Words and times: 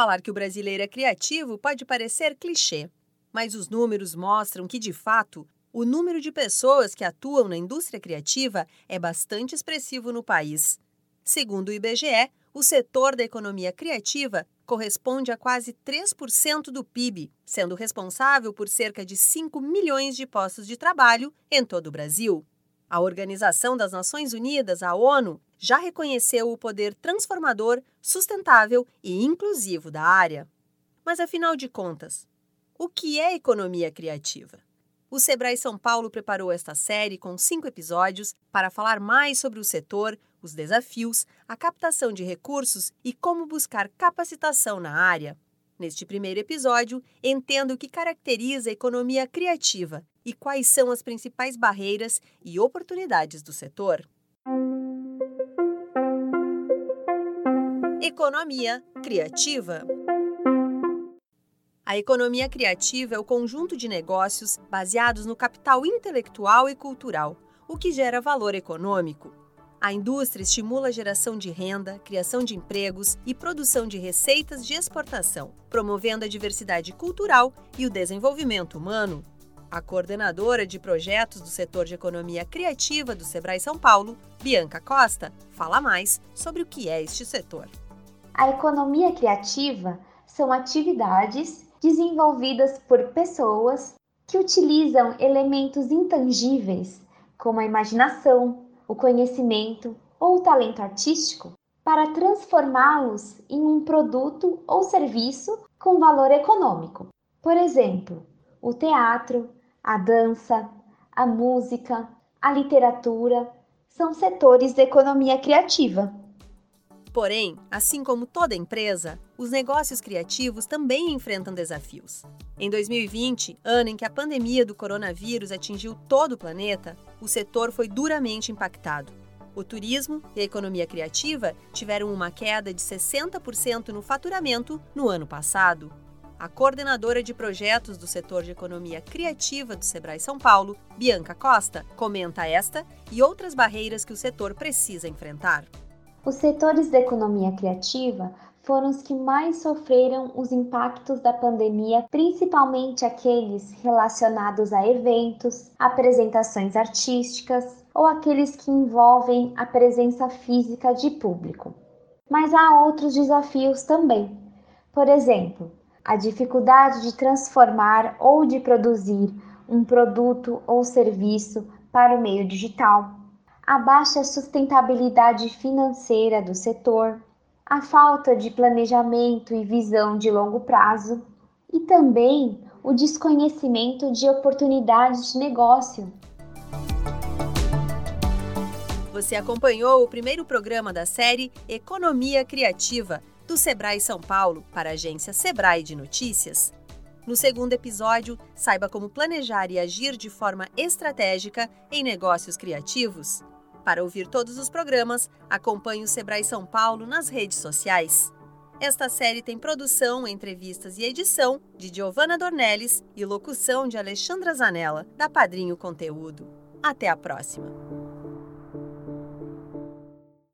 Falar 0.00 0.22
que 0.22 0.30
o 0.30 0.32
brasileiro 0.32 0.82
é 0.82 0.88
criativo 0.88 1.58
pode 1.58 1.84
parecer 1.84 2.34
clichê, 2.34 2.88
mas 3.30 3.54
os 3.54 3.68
números 3.68 4.14
mostram 4.14 4.66
que, 4.66 4.78
de 4.78 4.94
fato, 4.94 5.46
o 5.70 5.84
número 5.84 6.22
de 6.22 6.32
pessoas 6.32 6.94
que 6.94 7.04
atuam 7.04 7.46
na 7.46 7.56
indústria 7.58 8.00
criativa 8.00 8.66
é 8.88 8.98
bastante 8.98 9.54
expressivo 9.54 10.10
no 10.10 10.22
país. 10.22 10.80
Segundo 11.22 11.68
o 11.68 11.72
IBGE, 11.72 12.30
o 12.54 12.62
setor 12.62 13.14
da 13.14 13.24
economia 13.24 13.72
criativa 13.72 14.46
corresponde 14.64 15.32
a 15.32 15.36
quase 15.36 15.76
3% 15.84 16.70
do 16.72 16.82
PIB, 16.82 17.30
sendo 17.44 17.74
responsável 17.74 18.54
por 18.54 18.70
cerca 18.70 19.04
de 19.04 19.18
5 19.18 19.60
milhões 19.60 20.16
de 20.16 20.26
postos 20.26 20.66
de 20.66 20.78
trabalho 20.78 21.30
em 21.50 21.62
todo 21.62 21.88
o 21.88 21.92
Brasil. 21.92 22.42
A 22.88 23.00
Organização 23.00 23.76
das 23.76 23.92
Nações 23.92 24.32
Unidas, 24.32 24.82
a 24.82 24.94
ONU, 24.94 25.38
já 25.60 25.76
reconheceu 25.76 26.50
o 26.50 26.56
poder 26.56 26.94
transformador, 26.94 27.82
sustentável 28.00 28.86
e 29.04 29.22
inclusivo 29.22 29.90
da 29.90 30.02
área. 30.02 30.48
Mas 31.04 31.20
afinal 31.20 31.54
de 31.54 31.68
contas, 31.68 32.26
o 32.78 32.88
que 32.88 33.20
é 33.20 33.34
economia 33.34 33.90
criativa? 33.90 34.58
O 35.10 35.20
Sebrae 35.20 35.56
São 35.56 35.76
Paulo 35.76 36.08
preparou 36.08 36.50
esta 36.50 36.74
série 36.74 37.18
com 37.18 37.36
cinco 37.36 37.66
episódios 37.66 38.34
para 38.50 38.70
falar 38.70 38.98
mais 38.98 39.38
sobre 39.38 39.60
o 39.60 39.64
setor, 39.64 40.18
os 40.40 40.54
desafios, 40.54 41.26
a 41.46 41.56
captação 41.56 42.10
de 42.10 42.24
recursos 42.24 42.90
e 43.04 43.12
como 43.12 43.44
buscar 43.44 43.90
capacitação 43.98 44.80
na 44.80 44.94
área. 44.94 45.36
Neste 45.78 46.06
primeiro 46.06 46.40
episódio, 46.40 47.02
entenda 47.22 47.74
o 47.74 47.76
que 47.76 47.88
caracteriza 47.88 48.70
a 48.70 48.72
economia 48.72 49.26
criativa 49.26 50.02
e 50.24 50.32
quais 50.32 50.68
são 50.68 50.90
as 50.90 51.02
principais 51.02 51.56
barreiras 51.56 52.20
e 52.42 52.58
oportunidades 52.58 53.42
do 53.42 53.52
setor. 53.52 54.06
Economia 58.02 58.82
criativa. 59.02 59.86
A 61.84 61.98
economia 61.98 62.48
criativa 62.48 63.14
é 63.14 63.18
o 63.18 63.24
conjunto 63.24 63.76
de 63.76 63.88
negócios 63.88 64.58
baseados 64.70 65.26
no 65.26 65.36
capital 65.36 65.84
intelectual 65.84 66.66
e 66.66 66.74
cultural, 66.74 67.36
o 67.68 67.76
que 67.76 67.92
gera 67.92 68.18
valor 68.18 68.54
econômico. 68.54 69.34
A 69.78 69.92
indústria 69.92 70.42
estimula 70.42 70.88
a 70.88 70.90
geração 70.90 71.36
de 71.36 71.50
renda, 71.50 71.98
criação 71.98 72.42
de 72.42 72.56
empregos 72.56 73.18
e 73.26 73.34
produção 73.34 73.86
de 73.86 73.98
receitas 73.98 74.66
de 74.66 74.72
exportação, 74.72 75.52
promovendo 75.68 76.24
a 76.24 76.28
diversidade 76.28 76.94
cultural 76.94 77.52
e 77.76 77.84
o 77.84 77.90
desenvolvimento 77.90 78.78
humano. 78.78 79.22
A 79.70 79.82
coordenadora 79.82 80.66
de 80.66 80.78
projetos 80.78 81.42
do 81.42 81.48
setor 81.48 81.84
de 81.84 81.94
economia 81.94 82.46
criativa 82.46 83.14
do 83.14 83.24
Sebrae 83.24 83.60
São 83.60 83.78
Paulo, 83.78 84.16
Bianca 84.42 84.80
Costa, 84.80 85.30
fala 85.50 85.82
mais 85.82 86.18
sobre 86.34 86.62
o 86.62 86.66
que 86.66 86.88
é 86.88 87.02
este 87.02 87.26
setor. 87.26 87.68
A 88.34 88.50
economia 88.50 89.12
criativa 89.12 89.98
são 90.26 90.52
atividades 90.52 91.68
desenvolvidas 91.82 92.78
por 92.88 93.08
pessoas 93.08 93.94
que 94.26 94.38
utilizam 94.38 95.16
elementos 95.18 95.90
intangíveis, 95.90 97.00
como 97.36 97.60
a 97.60 97.64
imaginação, 97.64 98.66
o 98.86 98.94
conhecimento 98.94 99.96
ou 100.18 100.36
o 100.36 100.40
talento 100.40 100.80
artístico, 100.80 101.52
para 101.82 102.12
transformá-los 102.12 103.40
em 103.48 103.60
um 103.60 103.84
produto 103.84 104.60
ou 104.66 104.84
serviço 104.84 105.58
com 105.78 105.98
valor 105.98 106.30
econômico. 106.30 107.08
Por 107.42 107.56
exemplo, 107.56 108.24
o 108.60 108.72
teatro, 108.74 109.50
a 109.82 109.96
dança, 109.96 110.68
a 111.10 111.26
música, 111.26 112.08
a 112.40 112.52
literatura 112.52 113.50
são 113.88 114.12
setores 114.12 114.74
da 114.74 114.82
economia 114.82 115.38
criativa. 115.38 116.12
Porém, 117.12 117.56
assim 117.70 118.04
como 118.04 118.24
toda 118.24 118.54
empresa, 118.54 119.18
os 119.36 119.50
negócios 119.50 120.00
criativos 120.00 120.64
também 120.64 121.12
enfrentam 121.12 121.52
desafios. 121.52 122.22
Em 122.56 122.70
2020, 122.70 123.58
ano 123.64 123.88
em 123.90 123.96
que 123.96 124.04
a 124.04 124.10
pandemia 124.10 124.64
do 124.64 124.76
coronavírus 124.76 125.50
atingiu 125.50 125.96
todo 126.08 126.32
o 126.32 126.38
planeta, 126.38 126.96
o 127.20 127.26
setor 127.26 127.72
foi 127.72 127.88
duramente 127.88 128.52
impactado. 128.52 129.12
O 129.56 129.64
turismo 129.64 130.22
e 130.36 130.40
a 130.40 130.44
economia 130.44 130.86
criativa 130.86 131.52
tiveram 131.72 132.12
uma 132.12 132.30
queda 132.30 132.72
de 132.72 132.80
60% 132.80 133.88
no 133.88 134.02
faturamento 134.02 134.80
no 134.94 135.08
ano 135.08 135.26
passado. 135.26 135.92
A 136.38 136.48
coordenadora 136.48 137.22
de 137.22 137.34
projetos 137.34 137.98
do 137.98 138.06
setor 138.06 138.44
de 138.44 138.52
economia 138.52 139.00
criativa 139.00 139.74
do 139.74 139.84
Sebrae 139.84 140.20
São 140.20 140.38
Paulo, 140.38 140.76
Bianca 140.96 141.34
Costa, 141.34 141.84
comenta 141.96 142.46
esta 142.46 142.86
e 143.10 143.20
outras 143.20 143.52
barreiras 143.52 144.04
que 144.04 144.12
o 144.12 144.16
setor 144.16 144.54
precisa 144.54 145.08
enfrentar. 145.08 145.64
Os 146.22 146.34
setores 146.34 146.90
da 146.90 147.00
economia 147.00 147.50
criativa 147.52 148.30
foram 148.62 148.90
os 148.90 149.00
que 149.00 149.14
mais 149.14 149.62
sofreram 149.62 150.30
os 150.36 150.52
impactos 150.52 151.18
da 151.20 151.32
pandemia, 151.32 152.04
principalmente 152.10 153.06
aqueles 153.06 153.72
relacionados 153.82 154.70
a 154.70 154.86
eventos, 154.86 155.70
apresentações 155.78 156.76
artísticas 156.76 157.82
ou 157.94 158.06
aqueles 158.06 158.54
que 158.54 158.70
envolvem 158.70 159.54
a 159.56 159.64
presença 159.64 160.28
física 160.28 160.92
de 160.92 161.08
público. 161.10 161.74
Mas 162.28 162.52
há 162.52 162.84
outros 162.84 163.14
desafios 163.14 163.82
também. 163.84 164.38
Por 164.92 165.08
exemplo, 165.08 165.72
a 166.04 166.16
dificuldade 166.16 167.00
de 167.00 167.16
transformar 167.16 168.16
ou 168.20 168.44
de 168.44 168.60
produzir 168.60 169.34
um 169.66 169.82
produto 169.82 170.62
ou 170.66 170.84
serviço 170.84 171.66
para 171.90 172.14
o 172.14 172.20
meio 172.20 172.46
digital 172.46 173.19
a 173.70 173.78
baixa 173.78 174.24
sustentabilidade 174.24 175.48
financeira 175.48 176.42
do 176.42 176.56
setor, 176.56 177.22
a 177.64 177.80
falta 177.80 178.34
de 178.34 178.50
planejamento 178.50 179.54
e 179.54 179.64
visão 179.64 180.18
de 180.18 180.28
longo 180.28 180.58
prazo 180.58 181.24
e 181.72 181.78
também 181.78 182.64
o 182.82 182.92
desconhecimento 182.92 184.10
de 184.10 184.28
oportunidades 184.28 185.32
de 185.32 185.38
negócio. 185.38 186.12
Você 189.12 189.36
acompanhou 189.36 190.02
o 190.02 190.08
primeiro 190.08 190.44
programa 190.44 190.92
da 190.92 191.06
série 191.06 191.52
Economia 191.68 192.44
Criativa 192.44 193.22
do 193.46 193.56
Sebrae 193.56 194.00
São 194.00 194.20
Paulo 194.20 194.64
para 194.72 194.90
a 194.90 194.94
agência 194.94 195.32
Sebrae 195.32 195.84
de 195.84 195.94
Notícias. 195.94 196.72
No 197.24 197.36
segundo 197.36 197.72
episódio, 197.72 198.36
saiba 198.52 198.88
como 198.88 199.08
planejar 199.08 199.70
e 199.70 199.78
agir 199.78 200.16
de 200.16 200.28
forma 200.28 200.66
estratégica 200.76 201.70
em 201.92 202.02
negócios 202.02 202.56
criativos. 202.56 203.44
Para 203.84 204.02
ouvir 204.02 204.26
todos 204.26 204.58
os 204.58 204.68
programas, 204.68 205.28
acompanhe 205.48 206.04
o 206.04 206.08
Sebrae 206.08 206.44
São 206.44 206.66
Paulo 206.66 207.06
nas 207.06 207.28
redes 207.28 207.58
sociais. 207.58 208.32
Esta 208.80 209.08
série 209.08 209.42
tem 209.42 209.58
produção, 209.58 210.26
entrevistas 210.26 210.96
e 210.96 211.04
edição 211.04 211.60
de 211.76 211.88
Giovanna 211.94 212.38
Dornelles 212.38 213.04
e 213.14 213.26
locução 213.26 213.86
de 213.86 213.98
Alexandra 213.98 214.54
Zanella, 214.54 215.06
da 215.16 215.28
Padrinho 215.28 215.76
Conteúdo. 215.76 216.48
Até 216.82 217.08
a 217.08 217.16
próxima! 217.16 218.09